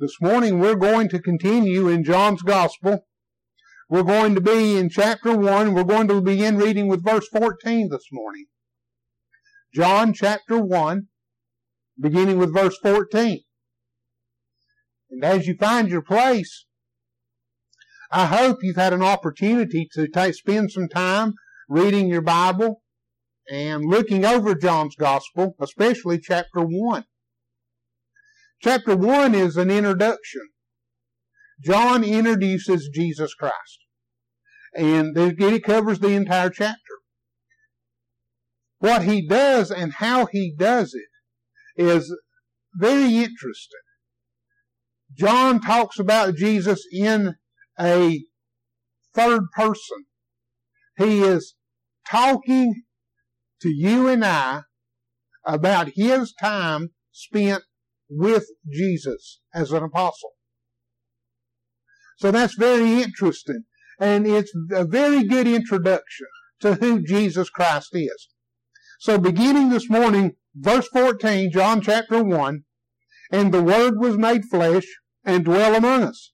[0.00, 3.06] This morning we're going to continue in John's Gospel.
[3.88, 5.72] We're going to be in chapter 1.
[5.72, 8.46] We're going to begin reading with verse 14 this morning.
[9.72, 11.06] John chapter 1,
[12.00, 13.42] beginning with verse 14.
[15.10, 16.66] And as you find your place,
[18.10, 21.34] I hope you've had an opportunity to spend some time
[21.68, 22.82] reading your Bible
[23.48, 27.04] and looking over John's Gospel, especially chapter 1.
[28.64, 30.40] Chapter 1 is an introduction.
[31.62, 33.84] John introduces Jesus Christ.
[34.72, 36.78] And it covers the entire chapter.
[38.78, 42.10] What he does and how he does it is
[42.74, 43.84] very interesting.
[45.12, 47.34] John talks about Jesus in
[47.78, 48.24] a
[49.14, 50.06] third person.
[50.96, 51.54] He is
[52.08, 52.84] talking
[53.60, 54.62] to you and I
[55.44, 57.62] about his time spent
[58.08, 60.30] with Jesus as an apostle.
[62.18, 63.64] So that's very interesting.
[64.00, 66.26] And it's a very good introduction
[66.60, 68.28] to who Jesus Christ is.
[68.98, 72.64] So beginning this morning, verse 14, John chapter 1,
[73.30, 74.86] and the Word was made flesh
[75.24, 76.32] and dwell among us.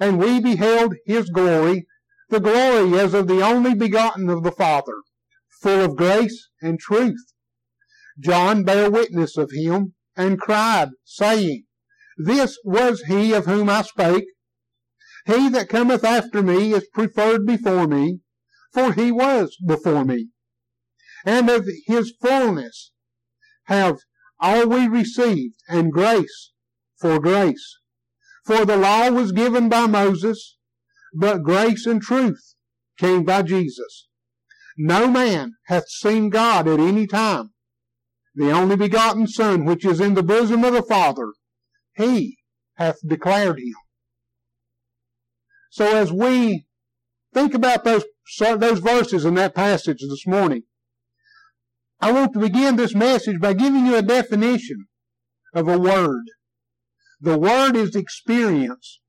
[0.00, 1.86] And we beheld his glory,
[2.28, 5.02] the glory as of the only begotten of the Father,
[5.62, 7.32] full of grace and truth.
[8.18, 11.64] John bare witness of him, and cried, saying,
[12.16, 14.26] This was he of whom I spake.
[15.26, 18.20] He that cometh after me is preferred before me,
[18.72, 20.28] for he was before me.
[21.24, 22.92] And of his fullness
[23.64, 24.00] have
[24.38, 26.52] all we received, and grace
[27.00, 27.78] for grace.
[28.44, 30.58] For the law was given by Moses,
[31.14, 32.54] but grace and truth
[32.98, 34.08] came by Jesus.
[34.76, 37.53] No man hath seen God at any time
[38.34, 41.32] the only begotten Son, which is in the bosom of the Father,
[41.96, 42.36] he
[42.74, 43.74] hath declared him.
[45.70, 46.66] So as we
[47.32, 48.04] think about those,
[48.38, 50.62] those verses in that passage this morning,
[52.00, 54.86] I want to begin this message by giving you a definition
[55.54, 56.24] of a word.
[57.20, 59.00] The word is experience.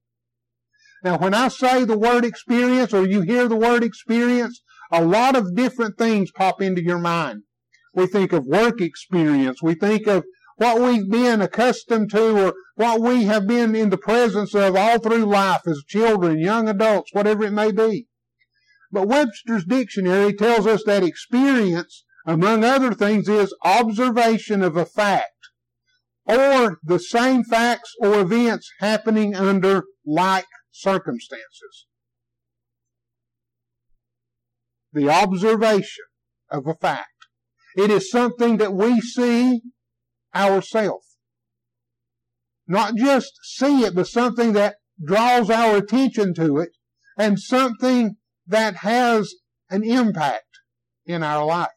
[1.04, 5.36] Now, when I say the word experience or you hear the word experience, a lot
[5.36, 7.44] of different things pop into your mind.
[7.96, 9.64] We think of work experience.
[9.64, 10.26] We think of
[10.58, 15.00] what we've been accustomed to or what we have been in the presence of all
[15.00, 18.08] through life as children, young adults, whatever it may be.
[18.92, 25.32] But Webster's dictionary tells us that experience, among other things, is observation of a fact
[26.26, 31.86] or the same facts or events happening under like circumstances.
[34.92, 36.06] The observation
[36.50, 37.15] of a fact.
[37.76, 39.62] It is something that we see
[40.34, 41.18] ourselves.
[42.68, 46.72] Not just see it, but something that draws our attention to it
[47.18, 48.16] and something
[48.48, 49.34] that has
[49.70, 50.60] an impact
[51.06, 51.70] in our life.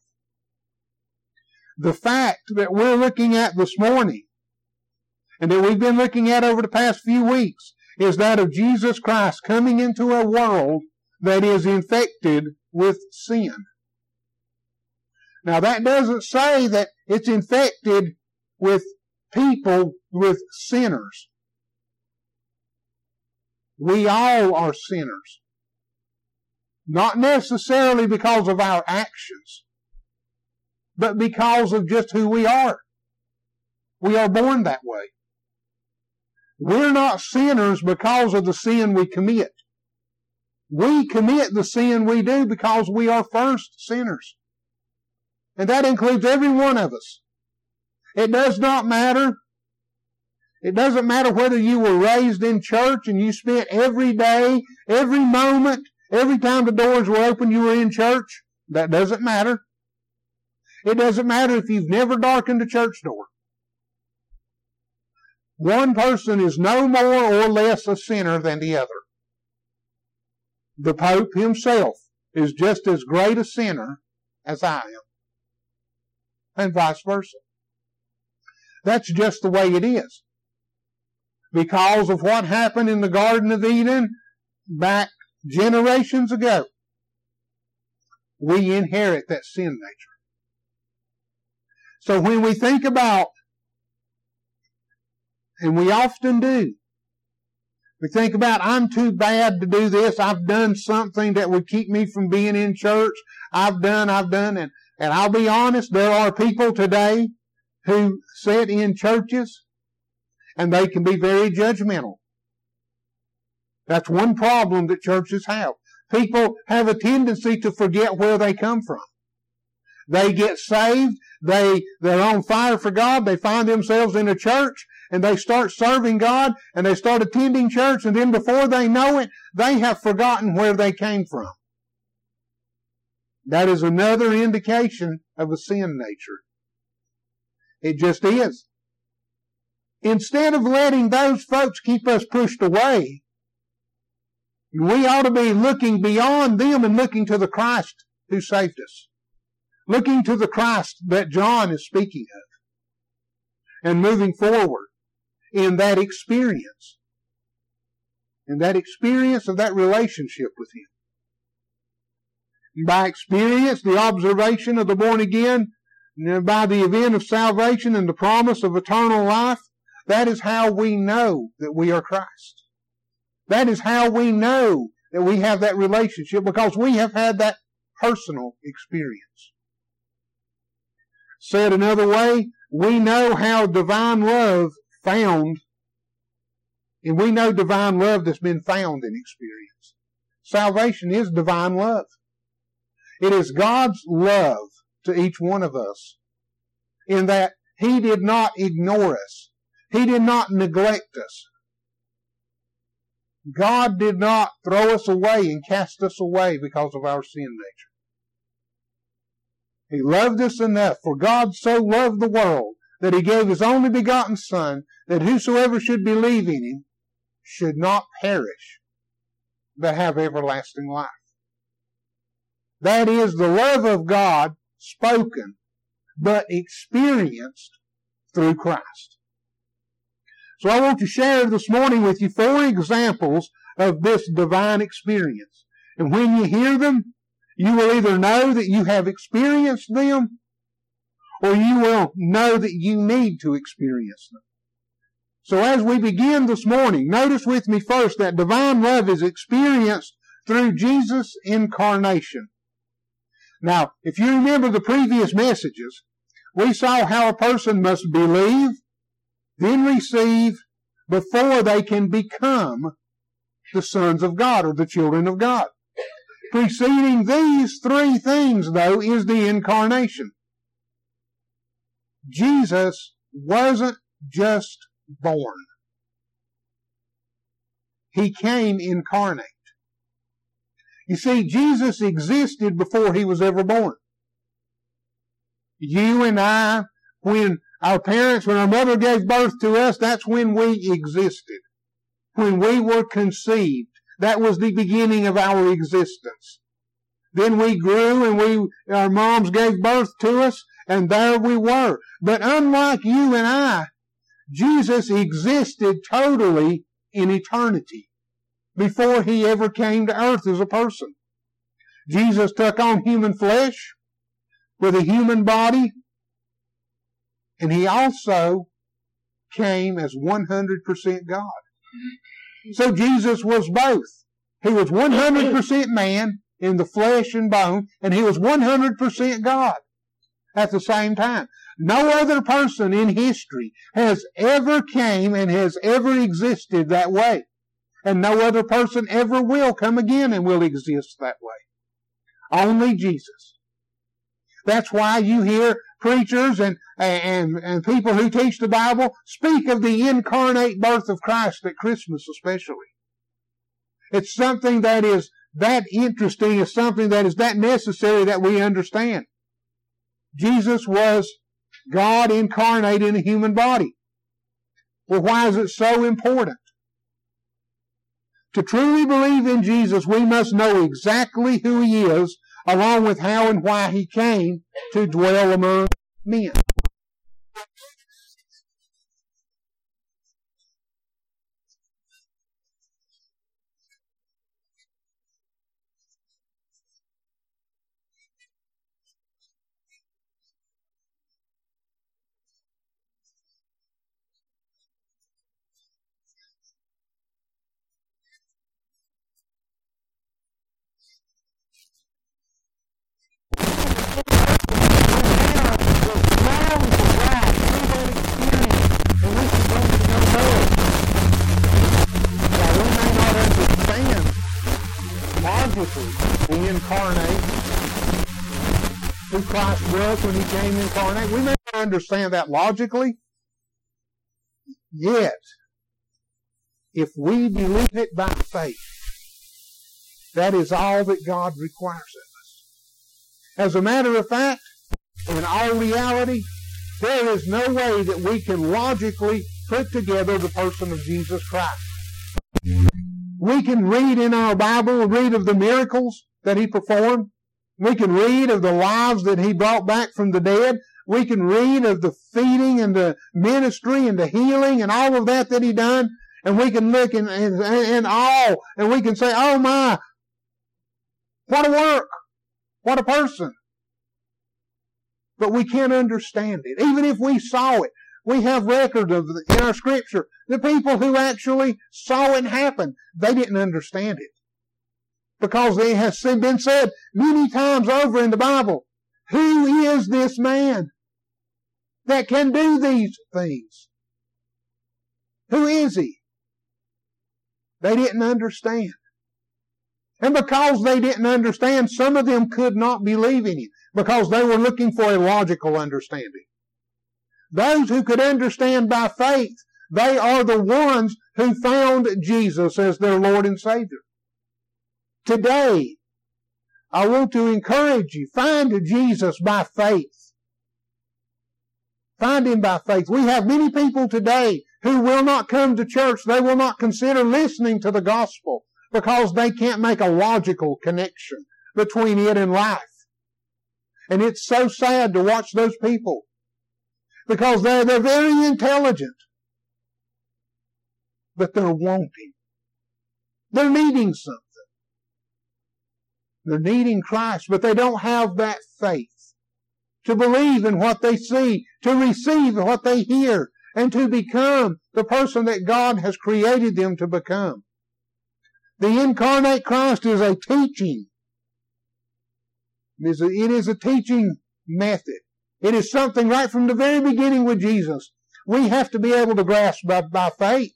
[1.77, 4.23] The fact that we're looking at this morning
[5.41, 8.99] and that we've been looking at over the past few weeks is that of Jesus
[8.99, 10.83] Christ coming into a world
[11.21, 13.55] that is infected with sin.
[15.49, 18.17] Now that doesn't say that it's infected
[18.59, 18.85] with
[19.33, 21.31] people with sinners.
[23.79, 25.41] We all are sinners.
[26.87, 29.65] Not necessarily because of our actions,
[30.99, 32.81] but because of just who we are.
[34.03, 35.05] We are born that way.
[36.61, 39.53] We're not sinners because of the sin we commit.
[40.71, 44.37] We commit the sin we do because we are first sinners.
[45.59, 47.21] And that includes every one of us.
[48.15, 49.35] It does not matter.
[50.63, 55.19] It doesn't matter whether you were raised in church and you spent every day, every
[55.19, 58.43] moment, every time the doors were open, you were in church.
[58.69, 59.61] That doesn't matter.
[60.85, 63.27] It doesn't matter if you've never darkened a church door.
[65.57, 68.89] One person is no more or less a sinner than the other.
[70.77, 71.97] The Pope himself
[72.33, 74.01] is just as great a sinner
[74.47, 75.08] as I am
[76.59, 77.39] and vice versa.
[78.85, 80.23] That's just the way it is.
[81.53, 84.11] Because of what happened in the Garden of Eden
[84.67, 85.09] back
[85.47, 86.67] generations ago,
[88.39, 90.17] we inherit that sin nature.
[92.01, 93.29] So when we think about,
[95.61, 96.75] and we often do,
[98.01, 100.21] we think about, I'm too bad to do this.
[100.21, 103.15] I've done something that would keep me from being in church.
[103.53, 107.29] I've done, I've done, and and I'll be honest, there are people today
[107.85, 109.65] who sit in churches
[110.57, 112.17] and they can be very judgmental.
[113.87, 115.73] That's one problem that churches have.
[116.11, 119.01] People have a tendency to forget where they come from.
[120.09, 124.87] They get saved, they, they're on fire for God, they find themselves in a church,
[125.13, 129.19] and they start serving God, and they start attending church, and then before they know
[129.19, 131.51] it, they have forgotten where they came from.
[133.49, 136.41] That is another indication of a sin nature.
[137.81, 138.67] It just is.
[140.03, 143.23] Instead of letting those folks keep us pushed away,
[144.79, 149.09] we ought to be looking beyond them and looking to the Christ who saved us.
[149.87, 152.43] Looking to the Christ that John is speaking of.
[153.91, 154.89] And moving forward
[155.55, 156.99] in that experience.
[158.47, 160.85] In that experience of that relationship with Him
[162.87, 165.73] by experience, the observation of the born again,
[166.43, 169.61] by the event of salvation and the promise of eternal life,
[170.07, 172.65] that is how we know that we are Christ.
[173.49, 177.57] That is how we know that we have that relationship because we have had that
[178.01, 179.53] personal experience.
[181.41, 184.73] Said another way, we know how divine love
[185.03, 185.59] found,
[187.05, 189.95] and we know divine love that's been found in experience.
[190.43, 192.07] Salvation is divine love.
[193.21, 194.69] It is God's love
[195.05, 196.17] to each one of us
[197.07, 199.51] in that He did not ignore us.
[199.91, 201.47] He did not neglect us.
[203.57, 207.89] God did not throw us away and cast us away because of our sin nature.
[209.91, 213.89] He loved us enough, for God so loved the world that he gave his only
[213.89, 216.85] begotten Son, that whosoever should believe in him
[217.43, 218.81] should not perish,
[219.77, 221.09] but have everlasting life.
[222.81, 225.55] That is the love of God spoken,
[226.17, 227.71] but experienced
[228.35, 229.17] through Christ.
[230.61, 235.65] So I want to share this morning with you four examples of this divine experience.
[235.97, 237.15] And when you hear them,
[237.57, 240.39] you will either know that you have experienced them,
[241.43, 244.43] or you will know that you need to experience them.
[245.43, 250.17] So as we begin this morning, notice with me first that divine love is experienced
[250.47, 252.49] through Jesus' incarnation.
[253.61, 256.03] Now, if you remember the previous messages,
[256.55, 258.71] we saw how a person must believe,
[259.59, 260.59] then receive,
[261.09, 262.93] before they can become
[263.73, 265.67] the sons of God or the children of God.
[266.53, 270.33] Preceding these three things, though, is the incarnation.
[272.29, 274.79] Jesus wasn't just
[275.09, 275.65] born.
[278.11, 279.47] He came incarnate.
[281.09, 283.95] You see, Jesus existed before he was ever born.
[285.79, 286.85] You and I,
[287.21, 291.61] when our parents, when our mother gave birth to us, that's when we existed.
[292.35, 293.89] When we were conceived.
[294.19, 296.61] That was the beginning of our existence.
[297.33, 301.99] Then we grew and we, our moms gave birth to us and there we were.
[302.21, 303.87] But unlike you and I,
[304.51, 308.08] Jesus existed totally in eternity
[308.79, 311.15] before he ever came to earth as a person.
[312.09, 313.95] Jesus took on human flesh
[314.79, 315.93] with a human body,
[317.61, 318.69] and he also
[319.53, 321.43] came as 100% God.
[322.73, 324.25] So Jesus was both.
[324.63, 329.77] He was 100% man in the flesh and bone, and he was 100% God
[330.57, 331.49] at the same time.
[331.79, 337.45] No other person in history has ever came and has ever existed that way
[338.05, 341.55] and no other person ever will come again and will exist that way.
[342.51, 343.59] Only Jesus.
[344.65, 349.83] That's why you hear preachers and, and, and people who teach the Bible speak of
[349.83, 352.77] the incarnate birth of Christ at Christmas especially.
[354.13, 359.27] It's something that is that interesting, it's something that is that necessary that we understand.
[360.37, 361.31] Jesus was
[361.91, 363.95] God incarnate in a human body.
[365.07, 366.59] Well, why is it so important?
[368.55, 373.49] To truly believe in Jesus, we must know exactly who he is, along with how
[373.49, 374.63] and why he came
[374.93, 375.89] to dwell among
[376.25, 376.53] men.
[419.39, 421.31] Who Christ was when he came incarnate.
[421.31, 423.19] We may not understand that logically,
[424.91, 425.39] yet,
[426.93, 428.77] if we believe it by faith,
[430.35, 433.67] that is all that God requires of us.
[433.67, 434.61] As a matter of fact,
[435.29, 436.43] in all reality,
[437.01, 441.81] there is no way that we can logically put together the person of Jesus Christ.
[443.39, 447.31] We can read in our Bible, read of the miracles that he performed.
[447.79, 450.81] We can read of the lives that he brought back from the dead.
[451.07, 455.27] We can read of the feeding and the ministry and the healing and all of
[455.27, 456.11] that that he done.
[456.45, 459.99] And we can look in, in, in awe and we can say, oh my,
[461.47, 462.09] what a work.
[462.83, 463.53] What a person.
[465.39, 466.83] But we can't understand it.
[466.83, 467.93] Even if we saw it,
[468.25, 472.97] we have record of in our scripture the people who actually saw it happen.
[473.17, 474.31] They didn't understand it
[475.41, 478.85] because it has been said many times over in the Bible.
[479.31, 480.91] Who is this man
[482.07, 483.89] that can do these things?
[485.51, 486.19] Who is he?
[487.81, 488.95] They didn't understand.
[490.21, 494.43] And because they didn't understand, some of them could not believe in him because they
[494.43, 496.45] were looking for a logical understanding.
[497.51, 499.57] Those who could understand by faith,
[499.91, 504.01] they are the ones who found Jesus as their Lord and Savior.
[505.29, 505.97] Today,
[506.91, 510.33] I want to encourage you, find Jesus by faith.
[512.19, 513.11] Find Him by faith.
[513.11, 516.21] We have many people today who will not come to church.
[516.25, 521.45] They will not consider listening to the gospel because they can't make a logical connection
[521.77, 522.81] between it and life.
[524.09, 526.23] And it's so sad to watch those people
[527.27, 529.17] because they're, they're very intelligent.
[531.37, 532.33] But they're wanting.
[533.51, 534.48] They're needing something.
[536.45, 539.35] They're needing Christ, but they don't have that faith
[540.05, 545.05] to believe in what they see, to receive what they hear, and to become the
[545.05, 547.65] person that God has created them to become.
[548.79, 551.07] The incarnate Christ is a teaching.
[552.99, 555.21] It is a, it is a teaching method.
[555.61, 558.13] It is something right from the very beginning with Jesus.
[558.47, 560.75] We have to be able to grasp by, by faith.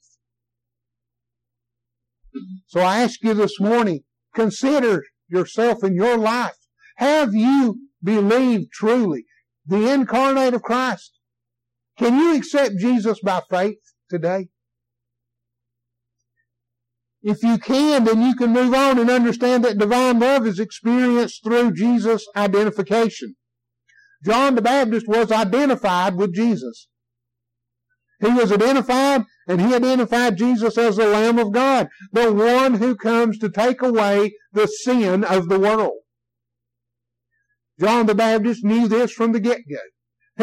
[2.66, 4.00] So I ask you this morning,
[4.34, 6.56] consider yourself in your life.
[6.96, 9.24] Have you believed truly
[9.66, 11.18] the incarnate of Christ?
[11.98, 14.48] Can you accept Jesus by faith today?
[17.22, 21.44] If you can, then you can move on and understand that divine love is experienced
[21.44, 23.36] through Jesus' identification.
[24.24, 26.88] John the Baptist was identified with Jesus.
[28.20, 32.96] He was identified, and he identified Jesus as the Lamb of God, the one who
[32.96, 35.98] comes to take away the sin of the world.
[37.80, 39.76] John the Baptist knew this from the get-go.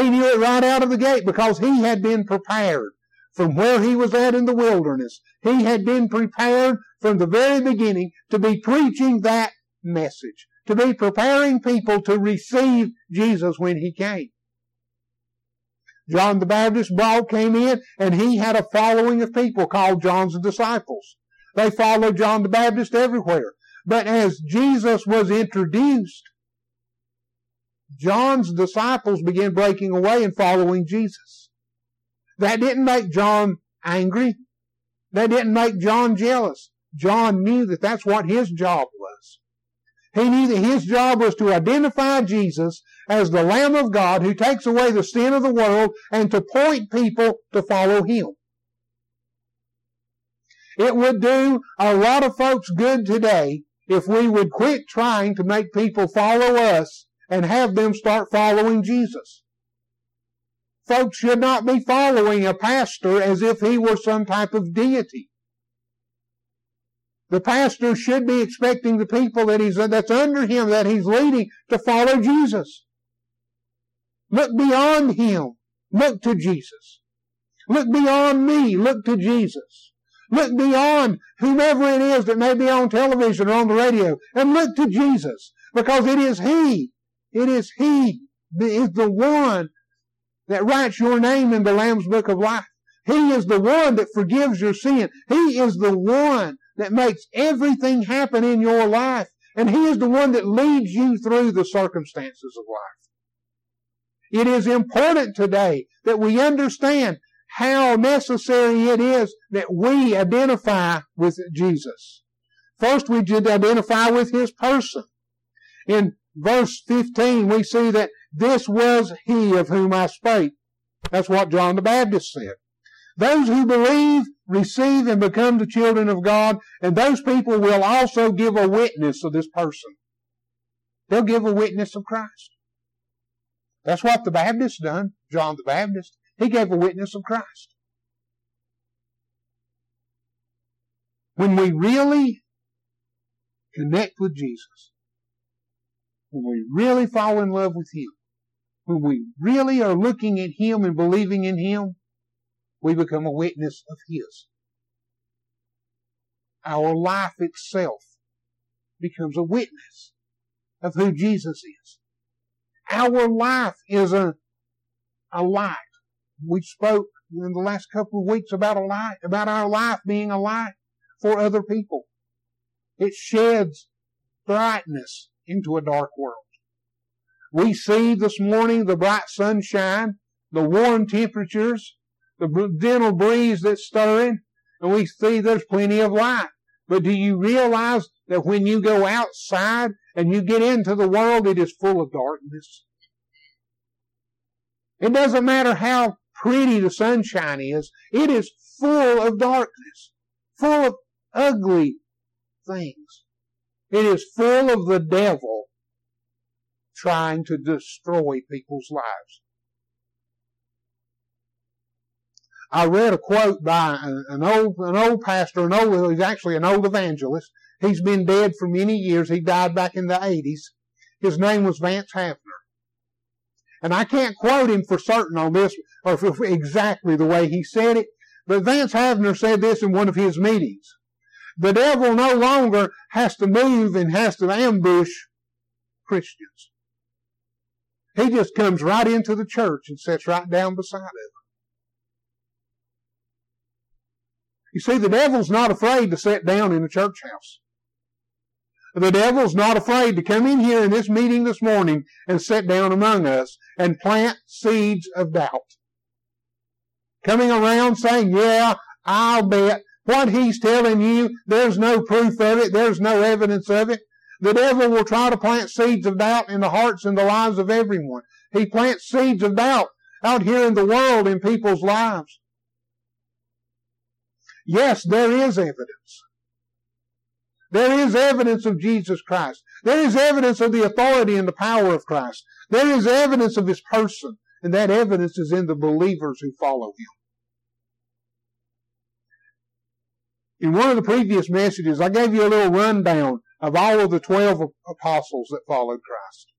[0.02, 2.92] He knew it right out of the gate because he had been prepared
[3.34, 5.22] from where he was at in the wilderness.
[5.42, 9.52] He had been prepared from the very beginning to be preaching that
[9.84, 14.30] message to be preparing people to receive Jesus when he came.
[16.10, 20.38] John the Baptist brought, came in, and he had a following of people called John's
[20.40, 21.18] disciples.
[21.56, 23.54] They followed John the Baptist everywhere.
[23.86, 26.24] But as Jesus was introduced,
[27.98, 31.50] John's disciples began breaking away and following Jesus.
[32.38, 34.36] That didn't make John angry.
[35.12, 36.72] That didn't make John jealous.
[36.96, 39.40] John knew that that's what his job was.
[40.14, 44.36] He knew that his job was to identify Jesus as the Lamb of God who
[44.36, 48.28] takes away the sin of the world and to point people to follow him.
[50.78, 55.44] It would do a lot of folks good today if we would quit trying to
[55.44, 59.44] make people follow us and have them start following Jesus.
[60.88, 65.30] Folks should not be following a pastor as if he were some type of deity.
[67.30, 71.50] The pastor should be expecting the people that he's, that's under him, that he's leading,
[71.70, 72.86] to follow Jesus.
[74.32, 75.54] Look beyond him.
[75.92, 77.00] Look to Jesus.
[77.68, 78.76] Look beyond me.
[78.76, 79.92] Look to Jesus.
[80.32, 84.54] Look beyond whomever it is that may be on television or on the radio and
[84.54, 86.92] look to Jesus because it is He.
[87.32, 88.22] It is He
[88.60, 89.70] is the one
[90.48, 92.68] that writes your name in the Lamb's Book of Life.
[93.06, 95.10] He is the one that forgives your sin.
[95.28, 99.30] He is the one that makes everything happen in your life.
[99.56, 103.09] And He is the one that leads you through the circumstances of life.
[104.32, 107.18] It is important today that we understand
[107.54, 112.24] how necessary it is that we identify with Jesus.
[112.78, 115.04] First, we did identify with his person.
[115.88, 120.54] In verse 15, we see that this was he of whom I spake.
[121.10, 122.54] That's what John the Baptist said.
[123.18, 128.32] Those who believe, receive, and become the children of God, and those people will also
[128.32, 129.96] give a witness of this person.
[131.10, 132.52] They'll give a witness of Christ.
[133.86, 136.18] That's what the Baptist done, John the Baptist.
[136.38, 137.76] He gave a witness of Christ.
[141.36, 142.44] When we really
[143.74, 144.92] connect with Jesus,
[146.32, 148.10] when we really fall in love with Him,
[148.86, 151.96] when we really are looking at Him and believing in Him,
[152.82, 154.48] we become a witness of His.
[156.66, 158.04] Our life itself
[159.00, 160.12] becomes a witness
[160.82, 161.99] of who Jesus is.
[162.90, 164.34] Our life is a,
[165.32, 165.76] a light.
[166.46, 170.32] We spoke in the last couple of weeks about a light, about our life being
[170.32, 170.74] a light
[171.22, 172.06] for other people.
[172.98, 173.88] It sheds
[174.46, 176.36] brightness into a dark world.
[177.52, 180.16] We see this morning the bright sunshine,
[180.52, 181.96] the warm temperatures,
[182.38, 184.40] the gentle breeze that's stirring,
[184.82, 186.50] and we see there's plenty of light.
[186.90, 191.46] But do you realize that when you go outside and you get into the world,
[191.46, 192.86] it is full of darkness?
[195.00, 200.12] It doesn't matter how pretty the sunshine is, it is full of darkness,
[200.58, 200.96] full of
[201.32, 201.98] ugly
[202.68, 203.24] things.
[203.92, 205.66] It is full of the devil
[206.96, 209.42] trying to destroy people's lives.
[212.72, 216.66] I read a quote by an old an old pastor, an old he's actually an
[216.66, 217.52] old evangelist.
[217.82, 219.30] He's been dead for many years.
[219.30, 220.72] He died back in the 80s.
[221.20, 222.38] His name was Vance Havner.
[223.82, 225.74] And I can't quote him for certain on this
[226.04, 228.08] or for exactly the way he said it,
[228.46, 230.88] but Vance Havner said this in one of his meetings.
[231.58, 235.10] The devil no longer has to move and has to ambush
[236.08, 236.72] Christians.
[238.16, 241.39] He just comes right into the church and sits right down beside it.
[244.80, 247.60] You see, the devil's not afraid to sit down in a church house.
[248.96, 252.66] The devil's not afraid to come in here in this meeting this morning and sit
[252.66, 255.76] down among us and plant seeds of doubt.
[257.26, 259.82] Coming around saying, yeah, I'll bet.
[260.06, 262.72] What he's telling you, there's no proof of it.
[262.72, 264.00] There's no evidence of it.
[264.40, 267.58] The devil will try to plant seeds of doubt in the hearts and the lives
[267.58, 268.22] of everyone.
[268.54, 269.90] He plants seeds of doubt
[270.24, 272.40] out here in the world in people's lives.
[274.72, 276.22] Yes, there is evidence.
[277.72, 279.64] There is evidence of Jesus Christ.
[279.84, 282.46] There is evidence of the authority and the power of Christ.
[282.70, 286.94] There is evidence of His person, and that evidence is in the believers who follow
[287.00, 287.08] Him.
[290.60, 294.12] In one of the previous messages, I gave you a little rundown of all of
[294.12, 296.52] the 12 apostles that followed Christ.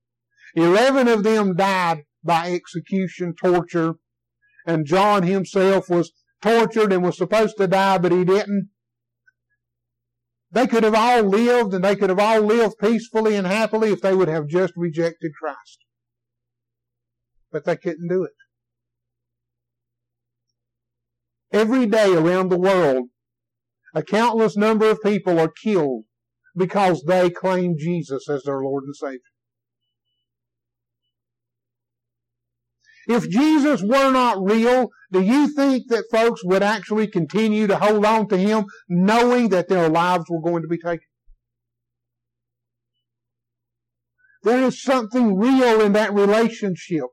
[0.57, 3.94] 11 of them died by execution, torture,
[4.66, 6.11] and John himself was
[6.42, 8.70] tortured and was supposed to die, but he didn't.
[10.53, 14.00] They could have all lived and they could have all lived peacefully and happily if
[14.00, 15.79] they would have just rejected Christ.
[17.53, 18.33] But they couldn't do it.
[21.53, 23.09] Every day around the world,
[23.94, 26.05] a countless number of people are killed
[26.57, 29.20] because they claim Jesus as their Lord and Savior.
[33.11, 38.07] If Jesus were not real, do you think that folks would actually continue to hold
[38.07, 41.09] on to Him knowing that their lives were going to be taken?
[44.44, 47.07] There is something real in that relationship.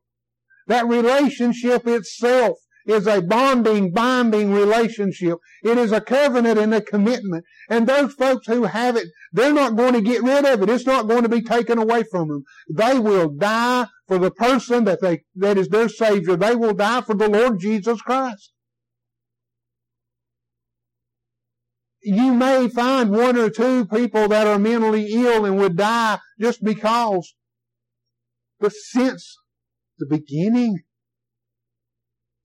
[0.68, 5.38] That relationship itself is a bonding, binding relationship.
[5.64, 7.44] It is a covenant and a commitment.
[7.70, 10.70] And those folks who have it, they're not going to get rid of it.
[10.70, 12.44] It's not going to be taken away from them.
[12.70, 16.38] They will die for the person that they, that is their Savior.
[16.38, 18.54] They will die for the Lord Jesus Christ.
[22.02, 26.64] You may find one or two people that are mentally ill and would die just
[26.64, 27.36] because.
[28.62, 29.36] But since
[30.00, 30.84] the beginning,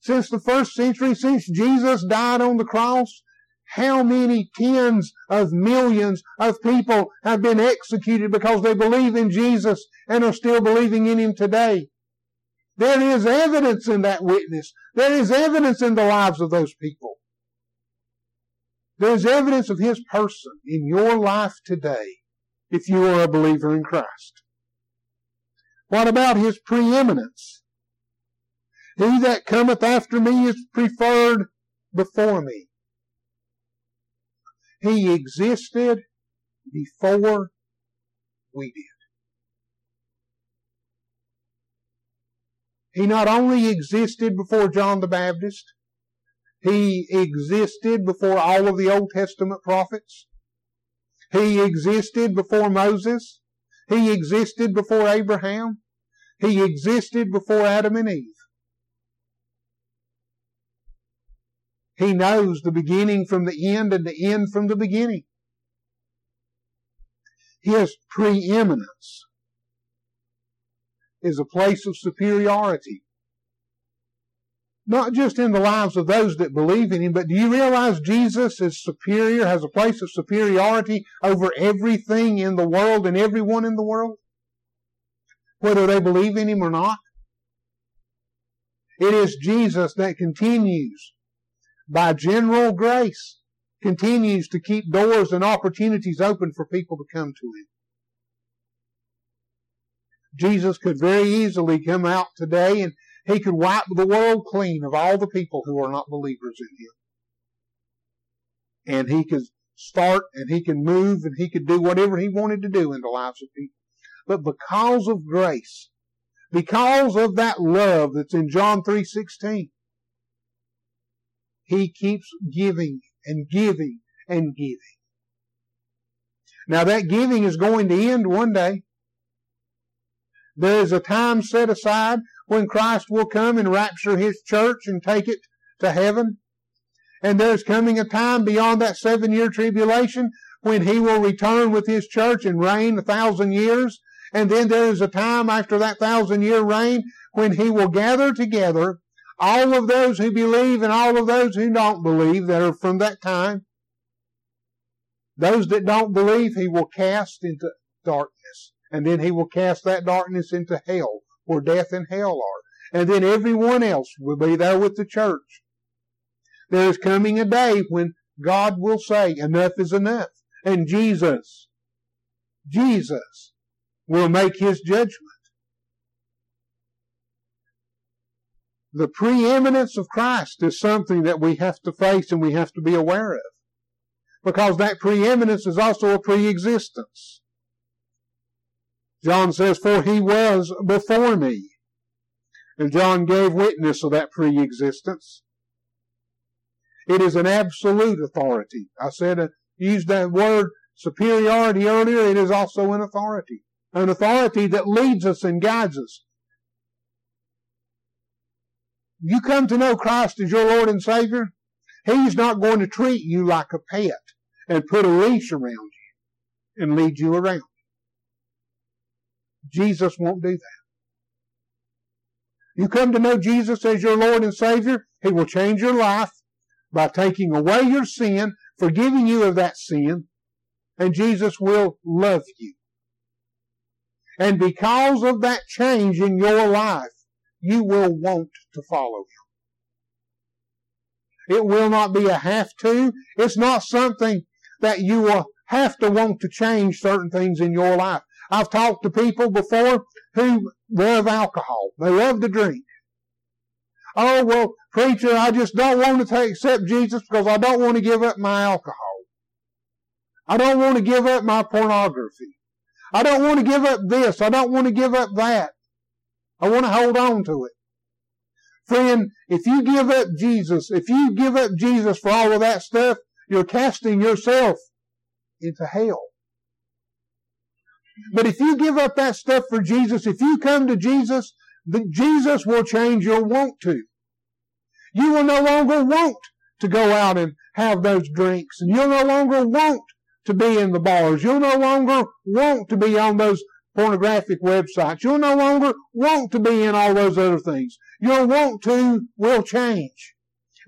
[0.02, 3.22] since the first century, since Jesus died on the cross,
[3.76, 9.86] how many tens of millions of people have been executed because they believe in Jesus
[10.08, 11.86] and are still believing in Him today?
[12.76, 14.72] There is evidence in that witness.
[14.94, 17.14] There is evidence in the lives of those people.
[18.98, 22.16] There's evidence of His person in your life today
[22.70, 24.42] if you are a believer in Christ.
[25.88, 27.61] What about His preeminence?
[28.96, 31.46] He that cometh after me is preferred
[31.94, 32.68] before me.
[34.80, 36.02] He existed
[36.70, 37.50] before
[38.52, 38.84] we did.
[42.92, 45.64] He not only existed before John the Baptist,
[46.60, 50.26] he existed before all of the Old Testament prophets.
[51.32, 53.40] He existed before Moses.
[53.88, 55.78] He existed before Abraham.
[56.38, 58.34] He existed before Adam and Eve.
[62.02, 65.22] He knows the beginning from the end and the end from the beginning.
[67.62, 69.24] His preeminence
[71.22, 73.02] is a place of superiority.
[74.84, 78.00] Not just in the lives of those that believe in Him, but do you realize
[78.00, 83.64] Jesus is superior, has a place of superiority over everything in the world and everyone
[83.64, 84.18] in the world?
[85.60, 86.98] Whether they believe in Him or not?
[88.98, 91.12] It is Jesus that continues,
[91.88, 93.38] by general grace,
[93.82, 97.66] continues to keep doors and opportunities open for people to come to Him.
[100.34, 102.92] Jesus could very easily come out today and
[103.26, 106.68] he could wipe the world clean of all the people who are not believers in
[108.96, 108.98] him.
[108.98, 109.44] And he could
[109.76, 113.00] start and he could move and he could do whatever he wanted to do in
[113.00, 113.76] the lives of people.
[114.26, 115.90] But because of grace,
[116.50, 119.70] because of that love that's in John 3:16,
[121.72, 124.78] he keeps giving and giving and giving.
[126.68, 128.82] Now that giving is going to end one day.
[130.54, 135.02] There is a time set aside when Christ will come and rapture his church and
[135.02, 135.40] take it
[135.80, 136.38] to heaven.
[137.22, 140.30] And there's coming a time beyond that seven year tribulation
[140.60, 143.98] when he will return with his church and reign a thousand years.
[144.34, 148.32] And then there is a time after that thousand year reign when he will gather
[148.32, 148.98] together
[149.42, 152.98] all of those who believe and all of those who don't believe that are from
[152.98, 153.66] that time.
[155.36, 157.72] Those that don't believe, he will cast into
[158.04, 163.00] darkness and then he will cast that darkness into hell, where death and hell are.
[163.00, 165.62] And then everyone else will be there with the church.
[166.68, 170.28] There is coming a day when God will say, enough is enough.
[170.64, 171.68] And Jesus,
[172.68, 173.52] Jesus
[174.06, 175.31] will make his judgment.
[178.92, 182.82] The preeminence of Christ is something that we have to face and we have to
[182.82, 183.40] be aware of.
[184.44, 187.40] Because that preeminence is also a preexistence.
[189.24, 191.70] John says, For he was before me.
[192.76, 195.42] And John gave witness of that pre-existence.
[197.06, 198.88] It is an absolute authority.
[199.00, 202.20] I said, uh, used that word superiority earlier.
[202.20, 203.62] It is also an authority.
[203.92, 206.24] An authority that leads us and guides us.
[209.22, 211.52] You come to know Christ as your Lord and Savior.
[212.04, 214.10] He's not going to treat you like a pet
[214.68, 217.62] and put a leash around you and lead you around.
[219.72, 220.82] Jesus won't do that.
[222.74, 226.32] You come to know Jesus as your Lord and Savior, He will change your life
[226.92, 230.24] by taking away your sin, forgiving you of that sin,
[230.98, 232.74] and Jesus will love you.
[234.38, 237.12] And because of that change in your life,
[237.62, 239.26] you will want to follow Him.
[241.56, 243.12] It will not be a have to.
[243.36, 244.42] It's not something
[244.80, 248.22] that you will have to want to change certain things in your life.
[248.50, 251.90] I've talked to people before who love alcohol.
[251.98, 252.84] They love to drink.
[254.14, 257.96] Oh, well, preacher, I just don't want to take, accept Jesus because I don't want
[257.96, 258.96] to give up my alcohol.
[260.46, 262.56] I don't want to give up my pornography.
[263.14, 264.42] I don't want to give up this.
[264.42, 265.70] I don't want to give up that.
[266.62, 267.72] I want to hold on to it.
[268.86, 272.82] Friend, if you give up Jesus, if you give up Jesus for all of that
[272.82, 274.78] stuff, you're casting yourself
[275.60, 276.20] into hell.
[278.32, 281.52] But if you give up that stuff for Jesus, if you come to Jesus,
[282.10, 284.04] Jesus will change your want to.
[285.14, 286.36] You will no longer want
[286.80, 290.02] to go out and have those drinks, and you'll no longer want
[290.44, 291.42] to be in the bars.
[291.42, 293.62] You'll no longer want to be on those
[293.94, 295.22] pornographic websites.
[295.22, 297.98] You'll no longer want to be in all those other things.
[298.20, 300.34] Your want to will change.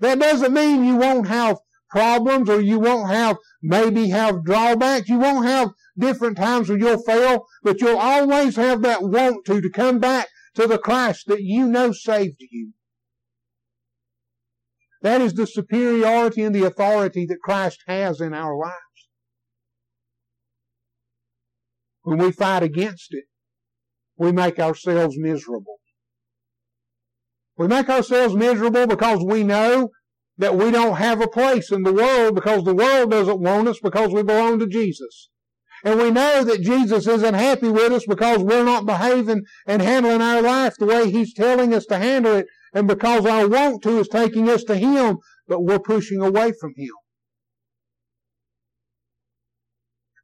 [0.01, 1.57] That doesn't mean you won't have
[1.89, 5.07] problems or you won't have, maybe have drawbacks.
[5.07, 9.61] You won't have different times where you'll fail, but you'll always have that want to,
[9.61, 12.73] to come back to the Christ that you know saved you.
[15.01, 18.84] That is the superiority and the authority that Christ has in our lives.
[22.05, 23.23] When we fight against it,
[24.15, 25.77] we make ourselves miserable.
[27.57, 29.89] We make ourselves miserable because we know
[30.37, 33.79] that we don't have a place in the world because the world doesn't want us
[33.81, 35.29] because we belong to Jesus.
[35.83, 40.21] And we know that Jesus isn't happy with us because we're not behaving and handling
[40.21, 43.97] our life the way He's telling us to handle it, and because our want to
[43.97, 46.93] is taking us to Him, but we're pushing away from Him.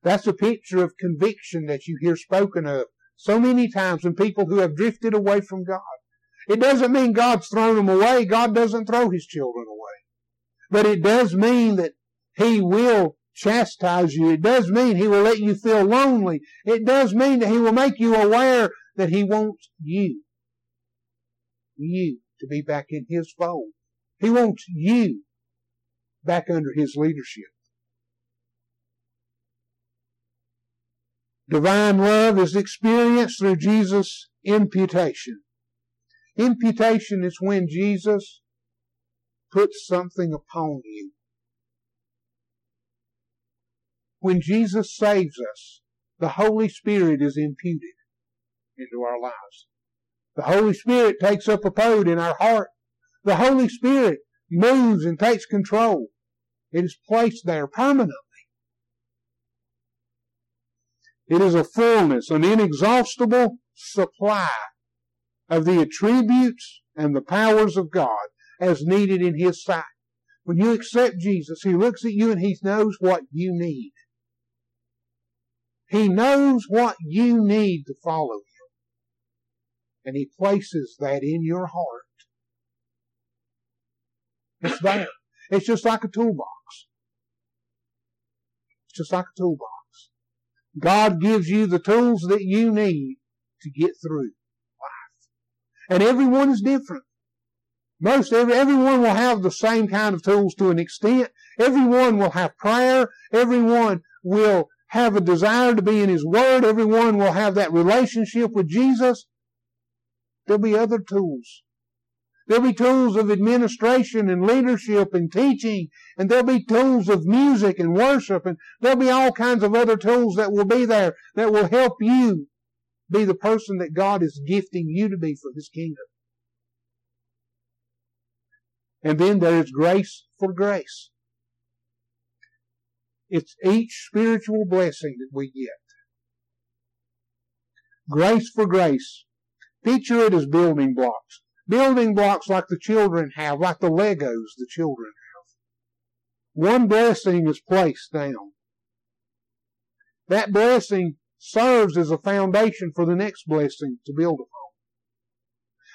[0.04, 2.86] That's a picture of conviction that you hear spoken of
[3.16, 5.82] so many times in people who have drifted away from God.
[6.48, 8.26] It doesn't mean God's thrown them away.
[8.26, 9.92] God doesn't throw His children away.
[10.72, 11.94] But it does mean that
[12.36, 14.32] He will chastise you.
[14.32, 16.42] It does mean He will let you feel lonely.
[16.66, 20.24] It does mean that He will make you aware that He wants you,
[21.78, 23.70] you, to be back in His fold.
[24.20, 25.24] He wants you
[26.24, 27.46] back under His leadership.
[31.52, 35.42] Divine love is experienced through Jesus' imputation.
[36.38, 38.40] Imputation is when Jesus
[39.52, 41.12] puts something upon you.
[44.20, 45.82] When Jesus saves us,
[46.20, 47.96] the Holy Spirit is imputed
[48.78, 49.68] into our lives.
[50.38, 52.70] The Holy Spirit takes up a abode in our heart.
[53.26, 56.08] The Holy Spirit moves and takes control.
[56.72, 58.16] It is placed there permanently.
[61.32, 64.50] It is a fullness, an inexhaustible supply
[65.48, 68.28] of the attributes and the powers of God
[68.60, 69.86] as needed in His sight.
[70.44, 73.94] When you accept Jesus, He looks at you and He knows what you need.
[75.88, 78.68] He knows what you need to follow Him.
[80.04, 82.04] And He places that in your heart.
[84.60, 85.08] It's there.
[85.50, 86.88] It's just like a toolbox.
[88.90, 89.81] It's just like a toolbox.
[90.80, 93.18] God gives you the tools that you need
[93.62, 94.32] to get through
[94.80, 95.90] life.
[95.90, 97.04] And everyone is different.
[98.00, 101.30] Most every, everyone will have the same kind of tools to an extent.
[101.60, 103.10] Everyone will have prayer.
[103.32, 106.66] Everyone will have a desire to be in His Word.
[106.66, 109.28] Everyone will have that relationship with Jesus.
[110.48, 111.62] There'll be other tools
[112.52, 115.88] There'll be tools of administration and leadership and teaching,
[116.18, 119.96] and there'll be tools of music and worship, and there'll be all kinds of other
[119.96, 122.48] tools that will be there that will help you
[123.10, 126.04] be the person that God is gifting you to be for His kingdom.
[129.02, 131.10] And then there is grace for grace.
[133.30, 135.70] It's each spiritual blessing that we get.
[138.10, 139.24] Grace for grace.
[139.86, 144.68] Picture it as building blocks building blocks like the children have, like the Legos the
[144.70, 145.44] children have.
[146.54, 148.54] One blessing is placed down.
[150.28, 154.48] That blessing serves as a foundation for the next blessing to build upon.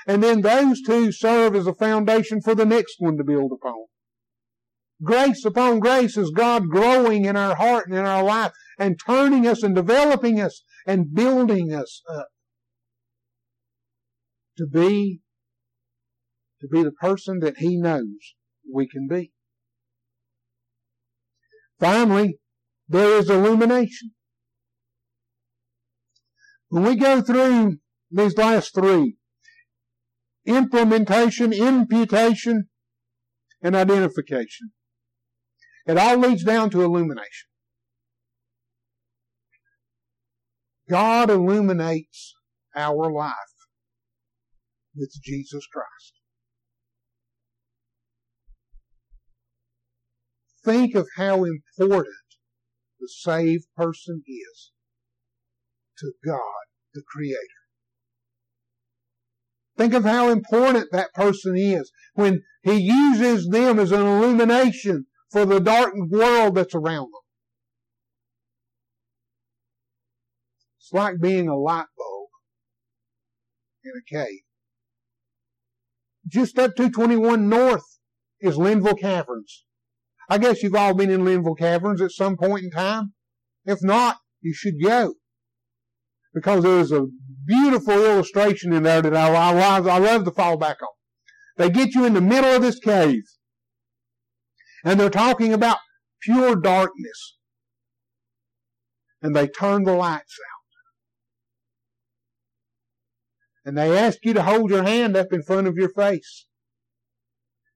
[0.06, 3.86] And then those two serve as a foundation for the next one to build upon.
[5.02, 9.46] Grace upon grace is God growing in our heart and in our life and turning
[9.46, 12.28] us and developing us and building us up
[14.56, 15.20] to be
[16.66, 18.34] to be the person that He knows
[18.72, 19.32] we can be.
[21.78, 22.38] Finally,
[22.88, 24.12] there is illumination.
[26.68, 27.78] When we go through
[28.10, 29.16] these last three,
[30.46, 32.68] implementation, imputation,
[33.62, 34.70] and identification,
[35.86, 37.48] it all leads down to illumination.
[40.88, 42.34] God illuminates
[42.74, 43.32] our life
[44.94, 46.15] with Jesus Christ.
[50.66, 52.14] Think of how important
[52.98, 54.72] the saved person is
[55.98, 57.38] to God, the Creator.
[59.78, 65.46] Think of how important that person is when He uses them as an illumination for
[65.46, 67.22] the darkened world that's around them.
[70.80, 72.28] It's like being a light bulb
[73.84, 74.40] in a cave.
[76.26, 77.98] Just up 221 north
[78.40, 79.65] is Linville Caverns.
[80.28, 83.12] I guess you've all been in Linville Caverns at some point in time.
[83.64, 85.14] If not, you should go.
[86.34, 87.06] Because there's a
[87.46, 90.88] beautiful illustration in there that I, I, I love to fall back on.
[91.56, 93.22] They get you in the middle of this cave.
[94.84, 95.78] And they're talking about
[96.20, 97.38] pure darkness.
[99.22, 100.56] And they turn the lights out.
[103.64, 106.46] And they ask you to hold your hand up in front of your face.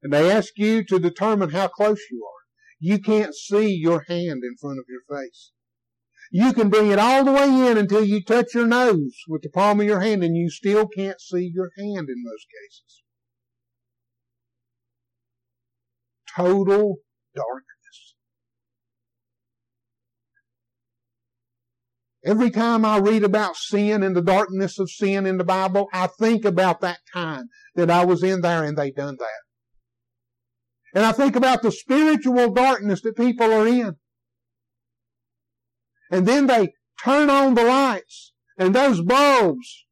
[0.03, 2.40] And they ask you to determine how close you are.
[2.81, 5.53] You can't see your hand in front of your face.
[6.33, 9.51] You can bring it all the way in until you touch your nose with the
[9.51, 13.03] palm of your hand and you still can't see your hand in most cases.
[16.35, 16.97] Total
[17.35, 18.15] darkness.
[22.25, 26.07] Every time I read about sin and the darkness of sin in the Bible, I
[26.07, 29.50] think about that time that I was in there and they done that.
[30.95, 33.97] And I think about the spiritual darkness that people are in.
[36.11, 36.73] And then they
[37.05, 39.87] turn on the lights and those bulbs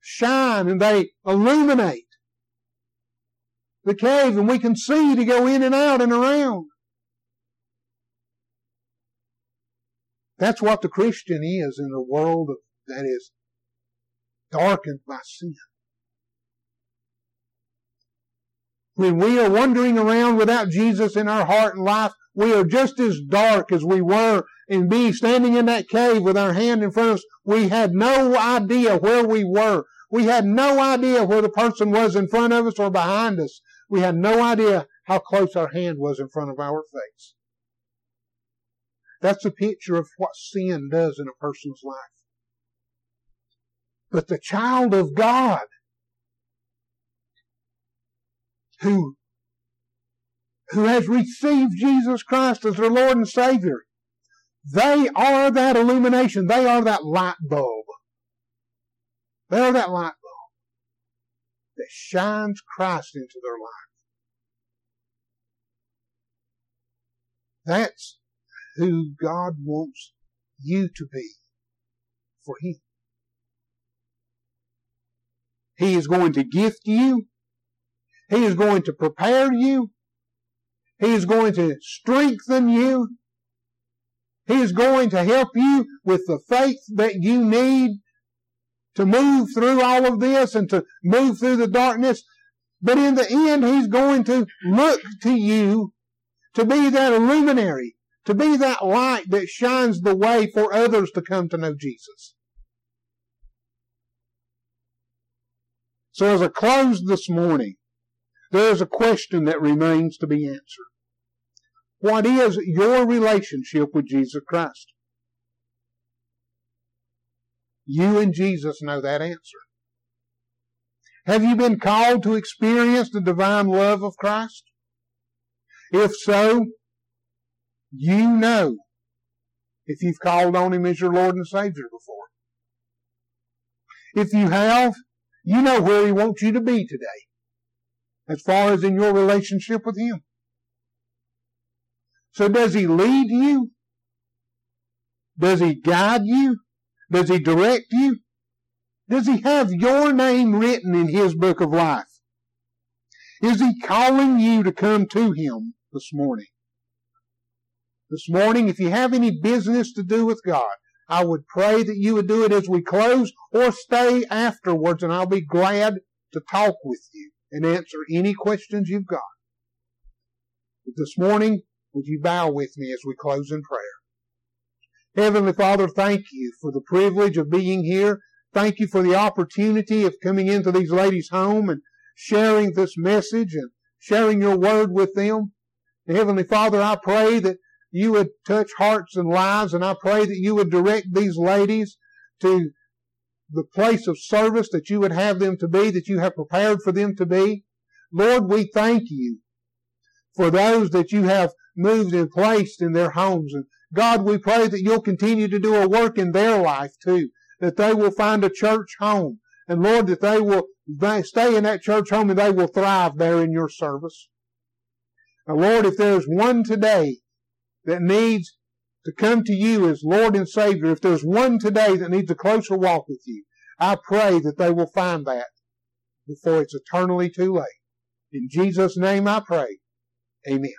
[0.00, 2.04] shine and they illuminate
[3.84, 6.66] the cave and we can see to go in and out and around.
[10.38, 12.50] That's what the Christian is in a world
[12.86, 13.32] that is
[14.50, 15.54] darkened by sin.
[18.98, 22.98] When we are wandering around without Jesus in our heart and life, we are just
[22.98, 26.90] as dark as we were in being standing in that cave with our hand in
[26.90, 27.24] front of us.
[27.44, 29.84] We had no idea where we were.
[30.10, 33.60] We had no idea where the person was in front of us or behind us.
[33.88, 37.34] We had no idea how close our hand was in front of our face.
[39.20, 41.94] That's a picture of what sin does in a person's life.
[44.10, 45.66] But the child of God
[48.80, 49.16] who,
[50.70, 53.84] who has received Jesus Christ as their Lord and Savior,
[54.70, 56.46] they are that illumination.
[56.46, 57.84] They are that light bulb.
[59.50, 60.38] They are that light bulb
[61.76, 63.88] that shines Christ into their life.
[67.64, 68.18] That's
[68.76, 70.12] who God wants
[70.60, 71.30] you to be
[72.44, 72.80] for Him.
[75.76, 77.26] He is going to gift you.
[78.28, 79.90] He is going to prepare you.
[80.98, 83.08] He is going to strengthen you.
[84.46, 88.00] He is going to help you with the faith that you need
[88.94, 92.22] to move through all of this and to move through the darkness.
[92.82, 95.92] But in the end, He's going to look to you
[96.54, 101.22] to be that luminary, to be that light that shines the way for others to
[101.22, 102.34] come to know Jesus.
[106.12, 107.76] So as I close this morning,
[108.50, 110.88] there is a question that remains to be answered.
[112.00, 114.92] What is your relationship with Jesus Christ?
[117.84, 119.58] You and Jesus know that answer.
[121.26, 124.64] Have you been called to experience the divine love of Christ?
[125.92, 126.66] If so,
[127.90, 128.76] you know
[129.86, 132.26] if you've called on Him as your Lord and Savior before.
[134.14, 134.94] If you have,
[135.44, 137.27] you know where He wants you to be today,
[138.28, 140.22] as far as in your relationship with Him.
[142.32, 143.70] So does He lead you?
[145.38, 146.58] Does He guide you?
[147.10, 148.18] Does He direct you?
[149.08, 152.04] Does He have your name written in His book of life?
[153.42, 156.46] Is He calling you to come to Him this morning?
[158.10, 160.64] This morning, if you have any business to do with God,
[161.08, 165.12] I would pray that you would do it as we close or stay afterwards, and
[165.12, 166.00] I'll be glad
[166.32, 169.20] to talk with you and answer any questions you've got.
[170.84, 173.82] But this morning, would you bow with me as we close in prayer?
[175.16, 178.20] Heavenly Father, thank you for the privilege of being here.
[178.54, 181.82] Thank you for the opportunity of coming into these ladies' home and
[182.14, 185.52] sharing this message and sharing your word with them.
[186.06, 187.58] Heavenly Father, I pray that
[187.90, 191.96] you would touch hearts and lives, and I pray that you would direct these ladies
[192.40, 192.70] to
[193.50, 196.82] the place of service that you would have them to be, that you have prepared
[196.82, 197.64] for them to be.
[198.12, 199.38] Lord, we thank you
[200.34, 203.54] for those that you have moved and placed in their homes.
[203.54, 207.30] And God, we pray that you'll continue to do a work in their life too,
[207.60, 209.40] that they will find a church home.
[209.66, 210.66] And Lord, that they will
[211.22, 214.28] stay in that church home and they will thrive there in your service.
[215.46, 217.18] Now, Lord, if there's one today
[217.84, 218.57] that needs
[219.08, 222.34] to come to you as Lord and Savior, if there's one today that needs a
[222.34, 223.42] closer walk with you,
[223.80, 225.46] I pray that they will find that
[226.26, 227.64] before it's eternally too late.
[228.32, 229.78] In Jesus' name I pray.
[230.46, 230.74] Amen.